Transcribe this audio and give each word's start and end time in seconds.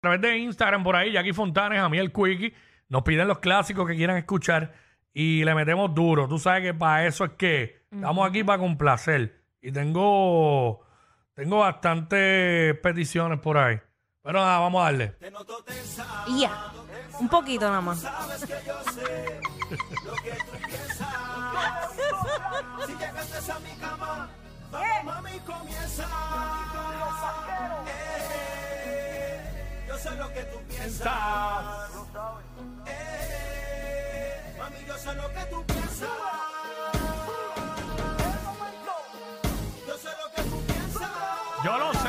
través 0.00 0.20
de 0.20 0.38
Instagram 0.38 0.82
por 0.82 0.96
ahí, 0.96 1.12
Jackie 1.12 1.32
Fontanes, 1.32 1.80
a 1.80 1.88
mí 1.88 1.98
el 1.98 2.12
Quickie. 2.12 2.54
Nos 2.88 3.02
piden 3.02 3.28
los 3.28 3.38
clásicos 3.38 3.86
que 3.86 3.94
quieran 3.94 4.16
escuchar 4.16 4.74
y 5.12 5.44
le 5.44 5.54
metemos 5.54 5.94
duro. 5.94 6.28
Tú 6.28 6.38
sabes 6.38 6.62
que 6.62 6.74
para 6.74 7.06
eso 7.06 7.24
es 7.24 7.32
que 7.32 7.84
estamos 7.90 8.28
aquí 8.28 8.42
para 8.42 8.58
complacer. 8.58 9.42
Y 9.60 9.72
tengo, 9.72 10.84
tengo 11.34 11.60
bastantes 11.60 12.76
peticiones 12.78 13.38
por 13.38 13.58
ahí. 13.58 13.78
Pero 14.22 14.40
nada, 14.40 14.58
vamos 14.58 14.80
a 14.80 14.84
darle. 14.84 15.14
Y 16.26 16.40
ya. 16.40 16.72
Un 17.20 17.28
poquito 17.28 17.66
nada 17.66 17.80
más. 17.80 18.04
Si 22.86 22.92
llegaste 22.92 23.52
a 23.52 23.58
mi 23.60 23.70
cama, 23.78 24.28
mami 25.04 25.38
comienza. 25.40 26.06
Sé 30.02 30.10
lo 30.16 30.32
que 30.32 30.42
tú 30.44 30.58
piensas. 30.66 31.10
Eh, 32.86 34.54
mami, 34.58 34.76
yo 34.86 34.96
sé 34.96 35.14
lo 35.14 35.28
que 35.28 35.44
tú 35.50 35.64
piensas. 35.66 36.08
Yo 39.86 39.98
sé 39.98 40.08
lo 40.08 40.26
que 40.34 40.42
tú 40.48 40.62
piensas. 40.62 41.10
Yo 41.62 41.78
lo 41.78 41.92
sé, 41.92 41.99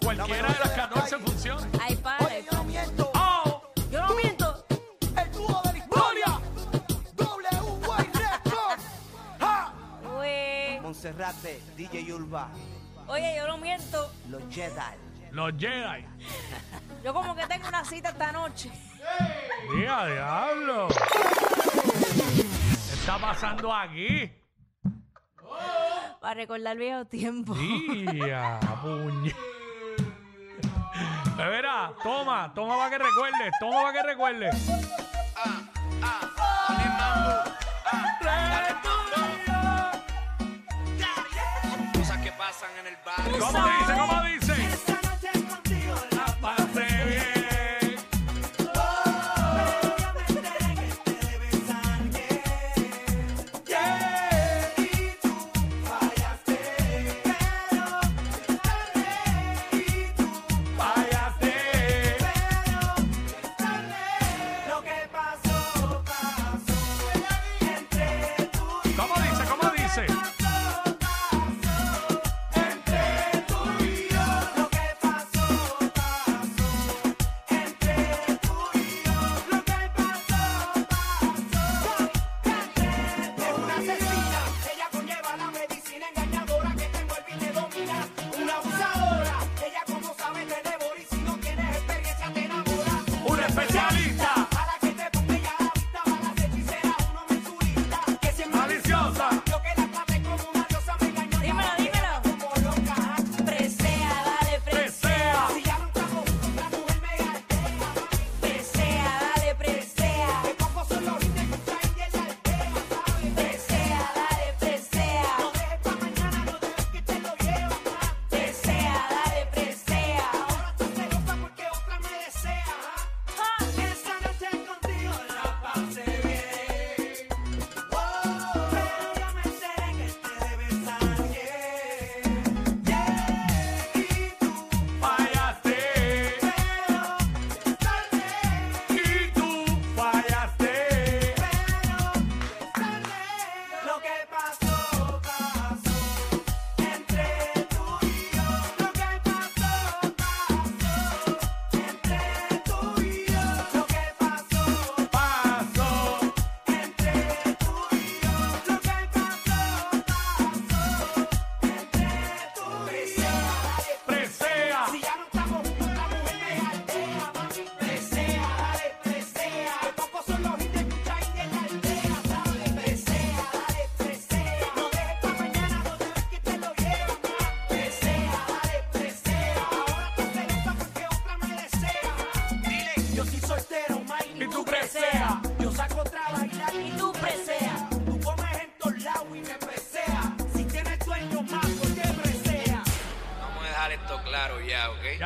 en 0.00 0.16
cualquiera 0.16 0.48
de 0.52 0.58
las 0.58 0.70
14 0.70 1.18
funciones. 1.18 1.66
Ay, 1.80 1.96
padre. 1.96 2.26
Oye, 2.26 2.44
yo 2.50 2.58
no 2.58 2.64
miento. 2.64 3.10
¡Oh! 3.14 3.62
Yo 3.90 4.06
no 4.06 4.14
miento. 4.14 4.64
El 5.16 5.30
dúo 5.32 5.60
de 5.64 5.72
la 5.72 5.78
historia. 5.78 6.40
W 7.16 8.08
Records. 8.14 8.84
¡Ja! 9.40 9.72
Ué. 10.18 10.78
Monserrate, 10.82 11.60
DJ 11.76 12.04
Yulba, 12.04 12.48
Oye, 13.08 13.34
yo 13.36 13.46
no 13.46 13.58
miento. 13.58 14.10
los 14.28 14.42
Jedi. 14.50 14.96
Los 15.32 15.52
Jedi. 15.58 16.04
Yo 17.04 17.14
como 17.14 17.34
que 17.36 17.46
tengo 17.46 17.68
una 17.68 17.84
cita 17.84 18.08
esta 18.08 18.32
noche. 18.32 18.72
¡Diga, 19.72 20.06
diablo! 20.06 20.88
¿Qué 20.88 22.42
está 22.94 23.18
pasando 23.18 23.72
aquí? 23.72 24.32
Para 26.20 26.34
recordar 26.34 26.76
viejos 26.76 27.08
tiempos. 27.08 27.56
¡Día! 27.58 28.58
puñe. 28.82 29.34
De 31.38 31.48
veras, 31.48 31.92
toma, 32.02 32.50
toma 32.52 32.76
para 32.76 32.90
que 32.90 32.98
recuerdes, 32.98 33.52
toma 33.60 33.82
para 33.82 33.92
que 33.92 34.02
recuerdes. 34.02 34.56
Cosas 41.94 42.18
que 42.24 42.32
pasan 42.32 42.70
en 42.80 42.86
el 42.88 42.96
barrio. 43.06 43.38
¿Cómo 43.38 43.68
dice? 43.68 43.92
¿Cómo 43.94 44.22
dice? 44.24 44.67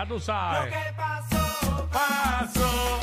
Lo 0.09 0.19
que 0.19 0.93
pasó, 0.97 1.89
Paso. 1.93 3.02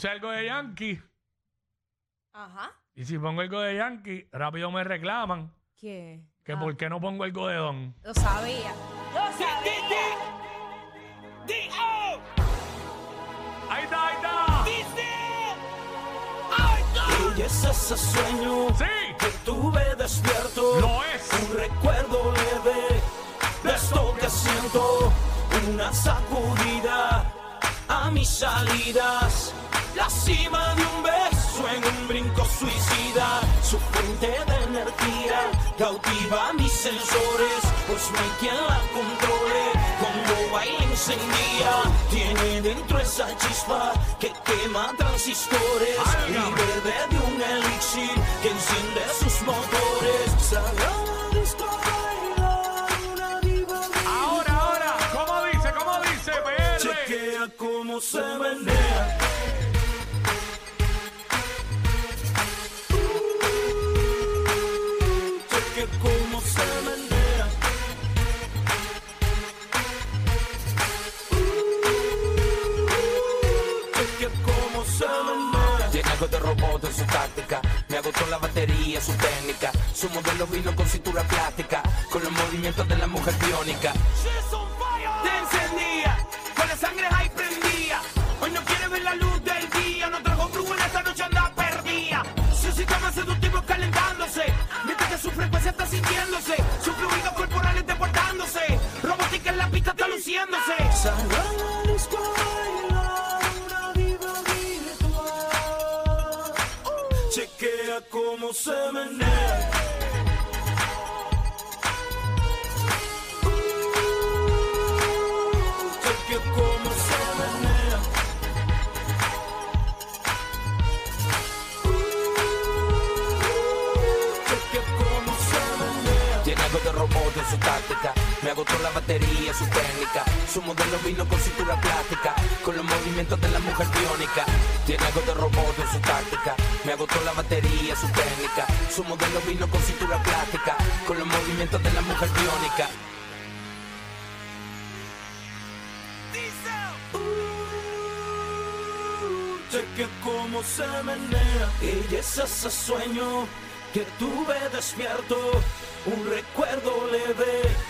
Puse 0.00 0.08
algo 0.08 0.30
de 0.30 0.46
Yankee. 0.46 1.02
Ajá. 2.32 2.72
Y 2.94 3.04
si 3.04 3.18
pongo 3.18 3.42
algo 3.42 3.60
de 3.60 3.76
Yankee, 3.76 4.28
rápido 4.32 4.70
me 4.70 4.82
reclaman 4.82 5.52
¿Qué? 5.76 6.22
que 6.42 6.52
Ah, 6.54 6.58
por 6.58 6.74
qué 6.78 6.88
no 6.88 6.98
pongo 7.02 7.24
algo 7.24 7.46
de 7.48 7.56
Don. 7.56 7.94
Lo 8.02 8.14
sabía. 8.14 8.72
Lo 9.12 9.20
sabía. 9.36 10.00
Ahí 13.68 13.84
está, 13.84 14.06
ahí 14.06 14.14
está. 14.16 14.64
Y 17.36 17.42
es 17.42 17.64
ese 17.64 17.96
sueño 17.98 18.68
Sí, 18.78 18.84
que 19.18 19.26
tuve 19.44 19.94
despierto. 19.96 20.80
lo 20.80 21.04
es. 21.14 21.30
Un 21.42 21.58
recuerdo 21.58 22.32
leve 22.32 23.02
de 23.64 23.70
esto 23.74 24.16
que 24.18 24.30
siento. 24.30 25.12
Una 25.68 25.92
sacudida 25.92 27.30
a 27.86 28.10
mis 28.10 28.30
salidas. 28.30 29.54
La 29.94 30.08
cima 30.08 30.74
de 30.74 30.82
un 30.82 31.02
beso 31.02 31.68
en 31.68 31.84
un 31.84 32.08
brinco 32.08 32.44
suicida. 32.44 33.40
Su 33.62 33.78
fuente 33.78 34.28
de 34.28 34.64
energía 34.64 35.50
cautiva 35.78 36.52
mis 36.54 36.72
sensores. 36.72 37.60
Pues 37.86 38.10
no 38.12 38.18
hay 38.18 38.30
quien 38.38 38.54
la 38.54 38.80
controle. 38.94 39.64
Cuando 40.00 40.52
baila 40.52 40.84
encendía. 40.84 41.72
Tiene 42.10 42.62
dentro 42.62 42.98
esa 42.98 43.26
chispa 43.38 43.92
que 44.18 44.32
quema 44.44 44.92
transistores. 44.96 45.96
Y 46.28 46.32
bebe 46.32 46.98
de 47.10 47.18
un 47.26 47.42
elixir 47.42 48.14
que 48.42 48.50
enciende 48.50 49.02
sus 49.18 49.42
motores. 49.42 50.30
Sagrada 50.50 51.10
Ahora, 54.06 54.52
ahora, 54.52 54.96
¿cómo 55.12 55.44
dice? 55.46 55.72
¿Cómo 55.78 55.98
dice? 56.02 56.32
Chequea 56.78 57.48
cómo 57.56 58.00
se 58.00 58.20
menea. 58.20 59.29
Me 77.88 77.96
agotó 77.98 78.24
la 78.28 78.38
batería, 78.38 79.00
su 79.00 79.12
técnica. 79.14 79.72
Su 79.92 80.08
modelo 80.10 80.46
vino 80.46 80.74
con 80.76 80.86
cintura 80.86 81.22
plástica. 81.24 81.82
Con 82.08 82.22
los 82.22 82.30
movimientos 82.32 82.86
de 82.86 82.96
la 82.96 83.06
mujer 83.08 83.34
biónica. 83.34 83.92
Te 83.92 85.38
encendía, 85.38 86.26
con 86.56 86.68
la 86.68 86.76
sangre 86.76 87.06
ahí 87.10 87.28
prendía. 87.30 88.00
Hoy 88.40 88.50
no 88.52 88.60
quiere 88.64 88.88
ver 88.88 89.02
la 89.02 89.14
luz 89.16 89.42
del 89.44 89.70
día. 89.70 90.08
No 90.08 90.22
trajo 90.22 90.48
flujo 90.48 90.74
en 90.74 90.80
esta 90.80 91.02
noche 91.02 91.22
anda 91.24 91.52
perdida. 91.56 92.22
Su 92.52 92.70
sistema 92.70 93.12
seductivo 93.12 93.62
calentándose. 93.66 94.44
Mientras 94.84 95.10
que 95.10 95.18
su 95.18 95.30
frecuencia 95.32 95.70
está 95.72 95.86
sintiéndose. 95.86 96.56
Sus 96.84 96.94
fluidos 96.94 97.32
corporales 97.34 97.86
deportándose. 97.86 98.78
Robótica 99.02 99.50
en 99.50 99.58
la 99.58 99.68
pista 99.68 99.90
está 99.90 100.06
luciéndose. 100.06 100.74
Cómo 108.70 109.79
Me 128.42 128.50
agotó 128.52 128.72
la 128.78 128.88
batería, 128.90 129.52
su 129.52 129.66
técnica. 129.66 130.24
Su 130.50 130.62
modelo 130.62 130.98
vino 131.04 131.28
con 131.28 131.38
cintura 131.38 131.78
plástica. 131.78 132.34
Con 132.64 132.74
los 132.74 132.84
movimientos 132.84 133.38
de 133.38 133.50
la 133.50 133.58
mujer 133.58 133.86
biónica. 133.88 134.46
Tiene 134.86 135.04
algo 135.04 135.20
de 135.20 135.34
robot 135.34 135.78
en 135.78 135.92
su 135.92 135.98
táctica. 136.00 136.56
Me 136.84 136.92
agotó 136.92 137.20
la 137.22 137.32
batería, 137.32 137.94
su 137.94 138.06
técnica. 138.08 138.66
Su 138.94 139.04
modelo 139.04 139.40
vino 139.46 139.68
con 139.68 139.82
cintura 139.82 140.22
plástica. 140.22 140.74
Con 141.06 141.18
los 141.18 141.26
movimientos 141.26 141.82
de 141.82 141.92
la 141.92 142.00
mujer 142.00 142.30
biónica. 142.30 142.88
Cheque 149.70 150.08
cómo 150.24 150.62
se 150.62 150.86
menea. 151.02 151.68
Ella 151.82 152.18
es 152.20 152.38
ese 152.38 152.70
sueño 152.70 153.46
que 153.92 154.06
tuve 154.18 154.56
despierto. 154.72 155.36
Un 156.06 156.30
recuerdo 156.30 157.06
leve 157.12 157.89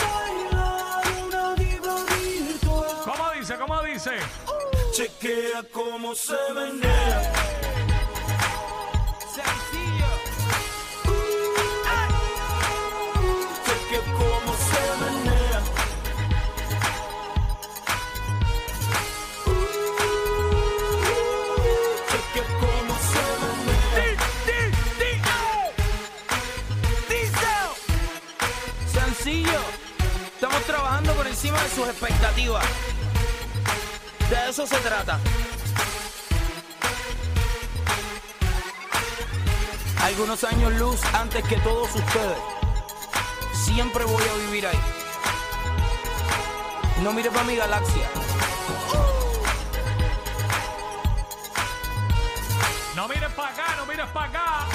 Chequea 4.03 5.61
cómo 5.71 6.15
se 6.15 6.33
menea. 6.55 7.21
Chequea 13.63 14.01
cómo 14.17 14.53
se 14.57 14.81
menea. 15.01 15.61
Chequea 22.09 22.45
cómo 22.59 22.93
se 23.11 23.23
menea. 23.45 24.01
Sencillo. 28.91 29.61
Estamos 30.33 30.63
trabajando 30.63 31.13
por 31.13 31.27
encima 31.27 31.61
de 31.61 31.69
sus 31.69 31.87
expectativas. 31.87 32.65
De 34.31 34.49
eso 34.49 34.65
se 34.65 34.77
trata. 34.77 35.19
Algunos 40.01 40.41
años 40.45 40.71
luz 40.75 41.03
antes 41.13 41.45
que 41.45 41.57
todos 41.57 41.93
ustedes. 41.93 42.37
Siempre 43.53 44.05
voy 44.05 44.23
a 44.23 44.45
vivir 44.45 44.67
ahí. 44.67 44.79
No 47.03 47.11
mire 47.11 47.29
para 47.29 47.43
mi 47.43 47.57
galaxia. 47.57 48.09
No 52.95 53.09
mires 53.09 53.31
para 53.33 53.49
acá, 53.49 53.75
no 53.75 53.85
mires 53.85 54.07
para 54.13 54.27
acá. 54.27 54.65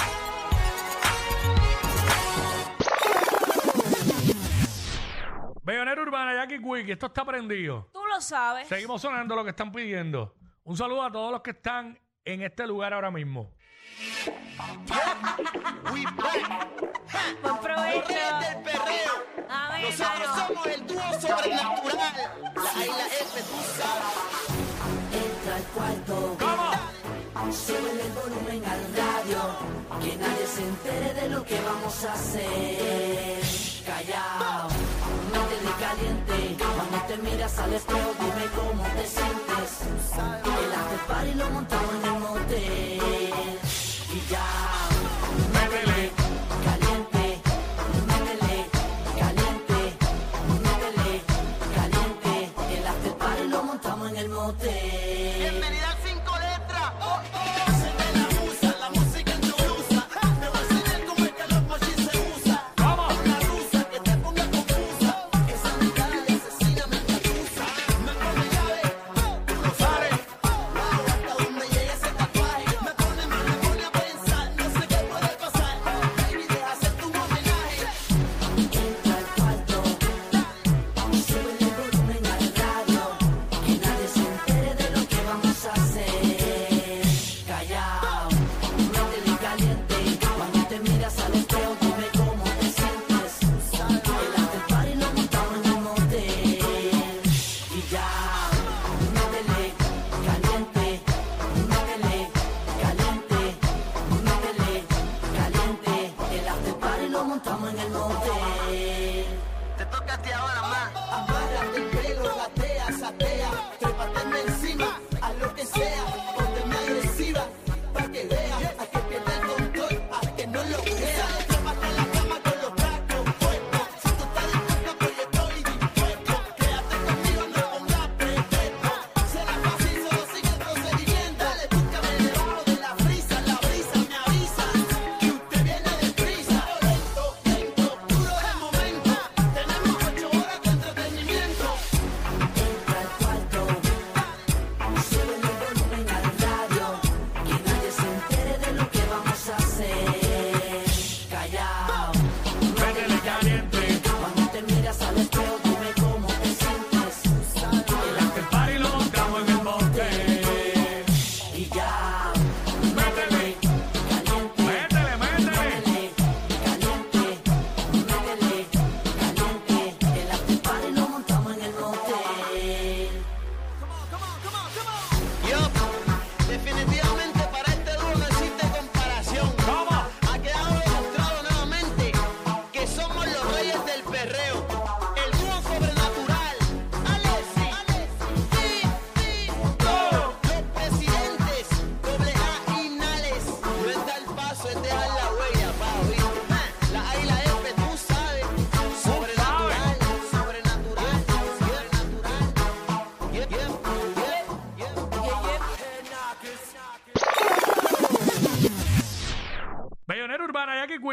Bellonera 5.63 6.01
Urbana, 6.03 6.35
Jackie 6.35 6.61
Quick, 6.61 6.89
esto 6.89 7.07
está 7.07 7.25
prendido 7.25 7.89
lo 8.17 8.21
sabes. 8.21 8.67
Seguimos 8.67 8.99
sonando 9.01 9.35
lo 9.35 9.43
que 9.43 9.51
están 9.51 9.71
pidiendo. 9.71 10.35
Un 10.63 10.75
saludo 10.75 11.03
a 11.03 11.11
todos 11.11 11.31
los 11.31 11.41
que 11.41 11.51
están 11.51 11.99
en 12.25 12.41
este 12.41 12.65
lugar 12.65 12.93
ahora 12.93 13.11
mismo. 13.11 13.51
Buen 17.43 17.57
provecho. 17.59 18.07
del 18.07 18.63
perreo. 18.63 19.13
Ah, 19.49 19.67
Amén, 19.69 19.85
Nosotros 19.85 20.29
somos 20.47 20.67
el 20.67 20.87
dúo 20.87 21.13
sobrenatural. 21.21 21.97
La 22.55 22.71
A 22.71 22.85
y 22.85 22.87
la 22.87 23.05
F, 23.05 23.41
tú 23.43 23.59
sabes. 23.77 24.17
Entra 25.13 25.55
al 25.55 25.63
cuarto, 25.75 26.37
¿Cómo? 26.39 27.53
sube 27.53 28.01
el 28.01 28.11
volumen 28.13 28.65
al 28.65 28.81
radio. 28.95 29.39
Que 30.01 30.17
nadie 30.17 30.47
se 30.47 30.63
entere 30.63 31.13
de 31.13 31.29
lo 31.29 31.43
que 31.45 31.61
vamos 31.61 32.03
a 32.05 32.13
hacer. 32.13 33.41
Callao 33.85 34.69
caliente. 35.87 36.57
Cuando 36.57 36.97
te 37.07 37.17
miras 37.17 37.57
al 37.59 37.73
espejo, 37.73 38.13
dime 38.19 38.45
cómo 38.55 38.83
te 38.83 39.05
sientes. 39.07 39.69
El 40.43 40.73
after 40.73 40.99
party 41.07 41.33
lo 41.35 41.49
montamos 41.49 41.95
en 41.95 42.05
el 42.05 42.19
motel. 42.19 43.59
Y 44.13 44.31
ya. 44.31 44.86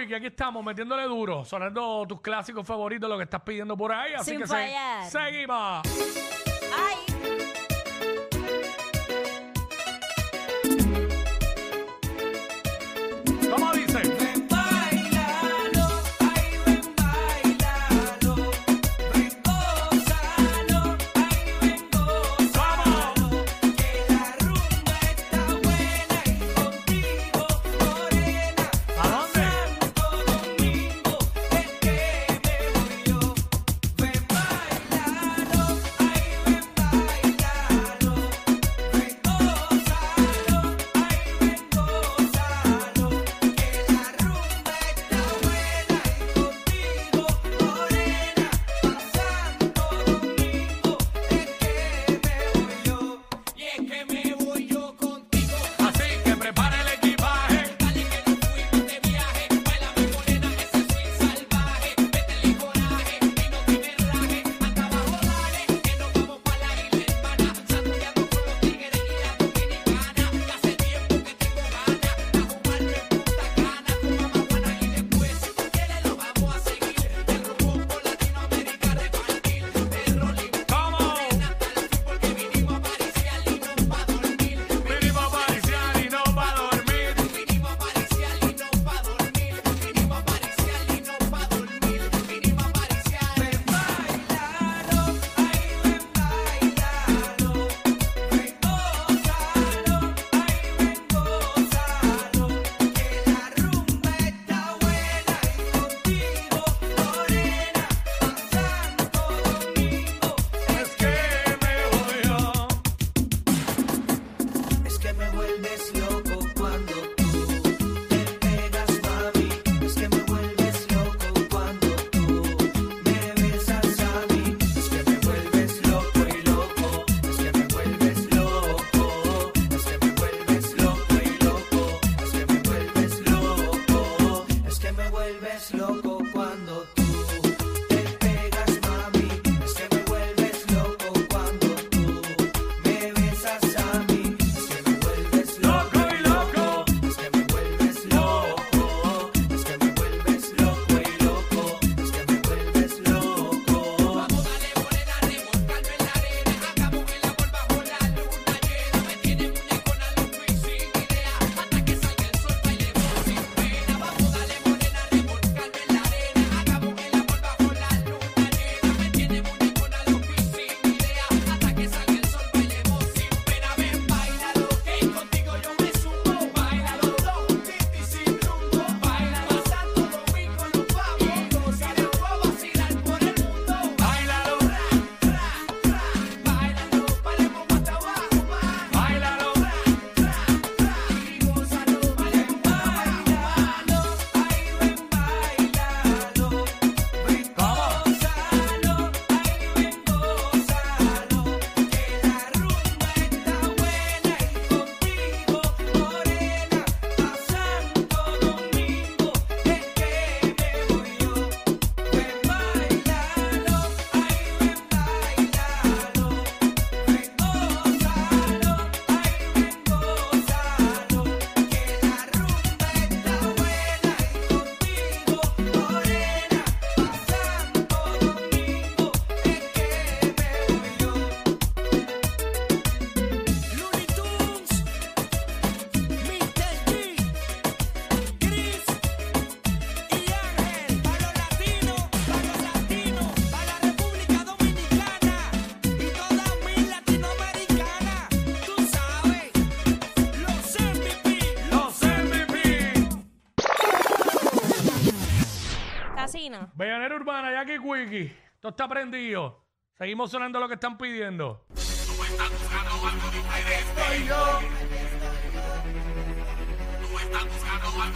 que 0.07 0.17
aquí 0.17 0.27
estamos 0.27 0.65
metiéndole 0.65 1.05
duro, 1.05 1.45
sonando 1.45 2.05
tus 2.07 2.21
clásicos 2.21 2.67
favoritos, 2.67 3.09
lo 3.09 3.17
que 3.17 3.25
estás 3.25 3.43
pidiendo 3.43 3.77
por 3.77 3.93
ahí. 3.93 4.15
Así 4.15 4.37
que 4.37 4.47
se- 4.47 5.11
seguimos. 5.11 5.83
¡Ay! 6.77 7.04
aquí. 258.15 258.33
Todo 258.61 258.71
está 258.71 258.89
prendido. 258.89 259.65
Seguimos 259.99 260.31
sonando 260.31 260.61
lo 260.61 260.69
que 260.69 260.75
están 260.75 260.97
pidiendo. 260.97 261.67
Tú 261.69 262.25
estás 262.25 262.51
buscando 262.51 263.07
algo 263.07 263.31
diferente. 263.31 264.03
Estoy 264.03 264.27
yo. 264.27 264.61
Tú 267.01 267.19
estás 267.19 267.45
buscando 267.45 268.03
algo. 268.03 268.15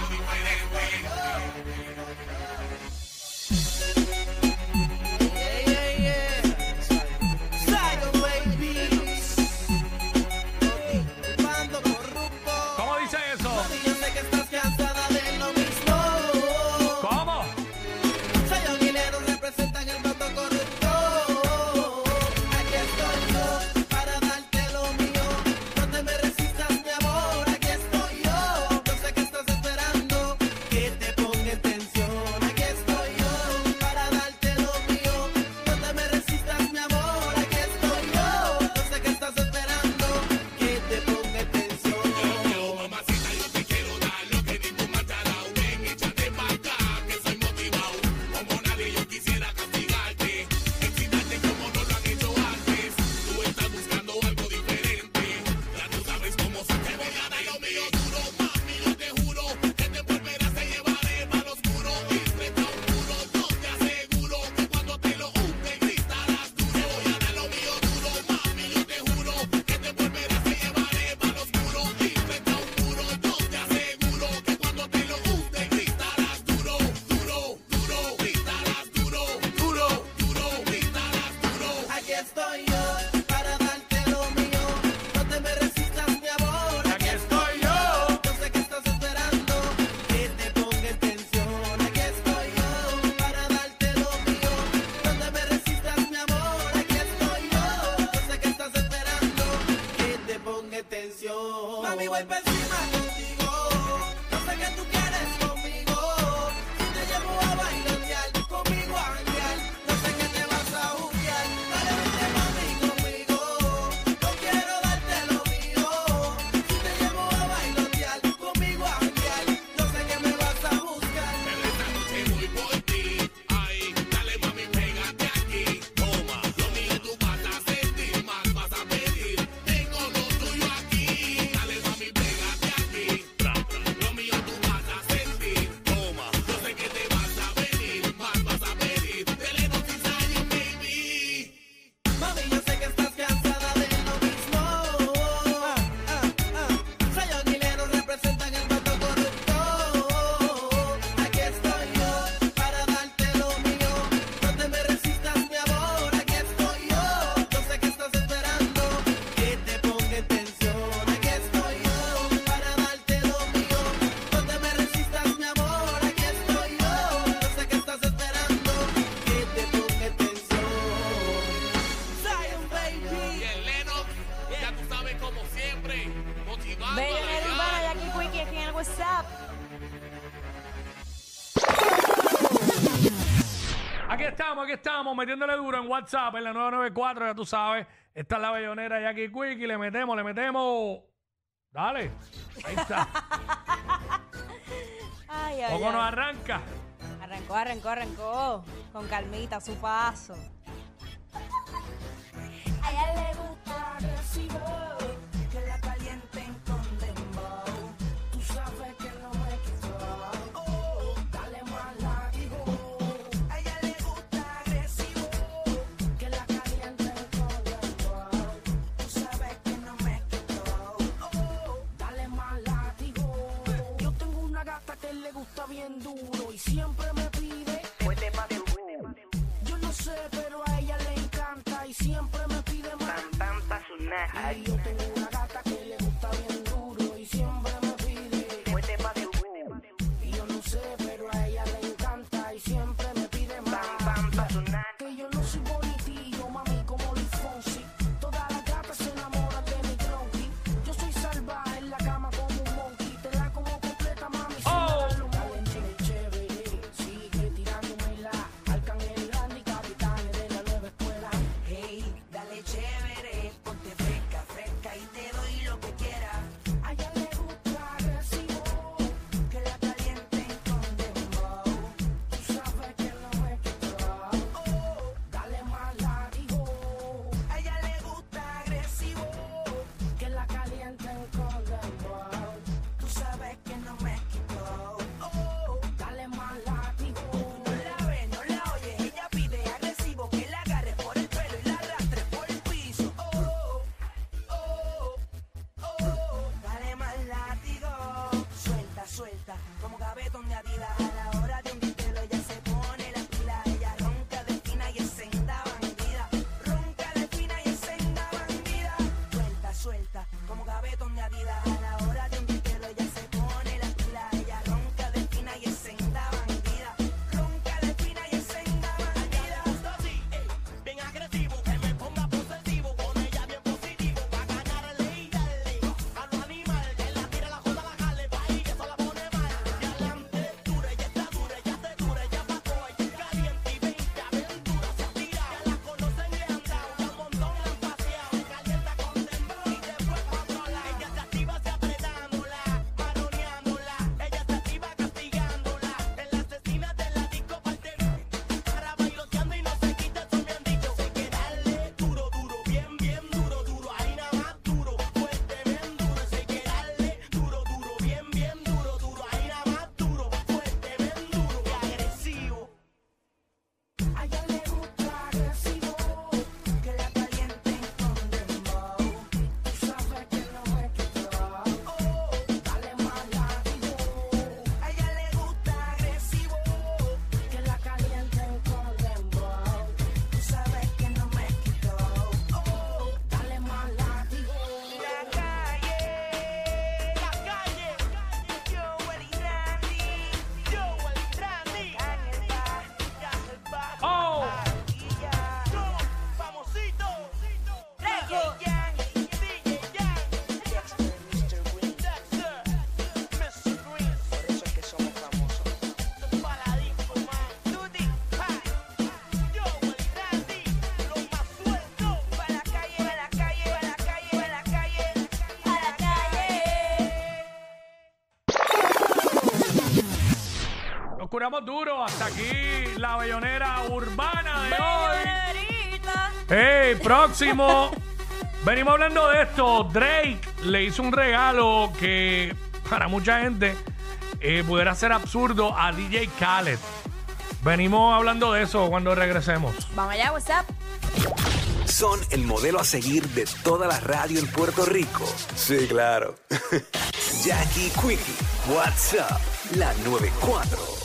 metiéndole 185.17 185.55
duro 185.57 185.79
en 185.79 185.89
WhatsApp, 185.89 186.35
en 186.37 186.45
la 186.45 186.53
994, 186.53 187.27
ya 187.27 187.35
tú 187.35 187.45
sabes. 187.45 187.87
Esta 188.15 188.37
es 188.37 188.43
la 188.43 188.51
bellonera 188.51 189.01
Jackie 189.01 189.31
Quick 189.31 189.59
y 189.59 189.67
le 189.67 189.79
metemos, 189.79 190.17
le 190.17 190.25
metemos. 190.25 191.01
Dale. 191.71 192.11
Ahí 192.65 192.75
está. 192.75 193.09
ay, 195.29 195.61
ay, 195.61 195.73
Poco 195.73 195.93
nos 195.93 196.03
arranca. 196.03 196.61
Arrancó, 197.23 197.55
arrancó, 197.55 197.89
arrancó. 197.89 198.65
Con 198.93 199.07
calmita, 199.07 199.61
su 199.61 199.75
paso. 199.77 200.35
A 202.83 202.91
ella 202.91 203.15
le 203.15 203.39
gusta. 203.39 204.98
I, 234.19 235.08
curamos 421.39 421.65
duro. 421.65 422.05
Hasta 422.05 422.27
aquí 422.27 422.97
la 422.97 423.17
bellonera 423.17 423.85
urbana 423.89 424.65
de 424.65 424.75
hoy. 424.75 426.01
Hey, 426.49 426.99
próximo. 427.01 427.93
Venimos 428.65 428.95
hablando 428.95 429.29
de 429.29 429.43
esto. 429.43 429.85
Drake 429.85 430.41
le 430.65 430.83
hizo 430.83 431.01
un 431.01 431.13
regalo 431.13 431.93
que 432.01 432.57
para 432.91 433.07
mucha 433.07 433.43
gente 433.43 433.77
eh, 434.41 434.65
pudiera 434.67 434.97
ser 434.97 435.13
absurdo 435.13 435.79
a 435.79 435.93
DJ 435.93 436.29
Khaled. 436.41 436.79
Venimos 437.63 438.17
hablando 438.17 438.53
de 438.53 438.65
eso 438.65 438.89
cuando 438.89 439.15
regresemos. 439.15 439.77
Vamos 439.95 440.15
allá, 440.15 440.33
WhatsApp. 440.33 440.69
Son 441.85 442.19
el 442.31 442.43
modelo 442.43 442.81
a 442.81 442.85
seguir 442.85 443.29
de 443.29 443.47
toda 443.63 443.87
la 443.87 444.01
radio 444.01 444.41
en 444.41 444.49
Puerto 444.49 444.85
Rico. 444.87 445.25
Sí, 445.55 445.87
claro. 445.89 446.35
Jackie 447.45 447.91
Quickie, 447.91 448.35
WhatsApp, 448.75 449.41
la 449.77 449.95
94. 450.05 450.98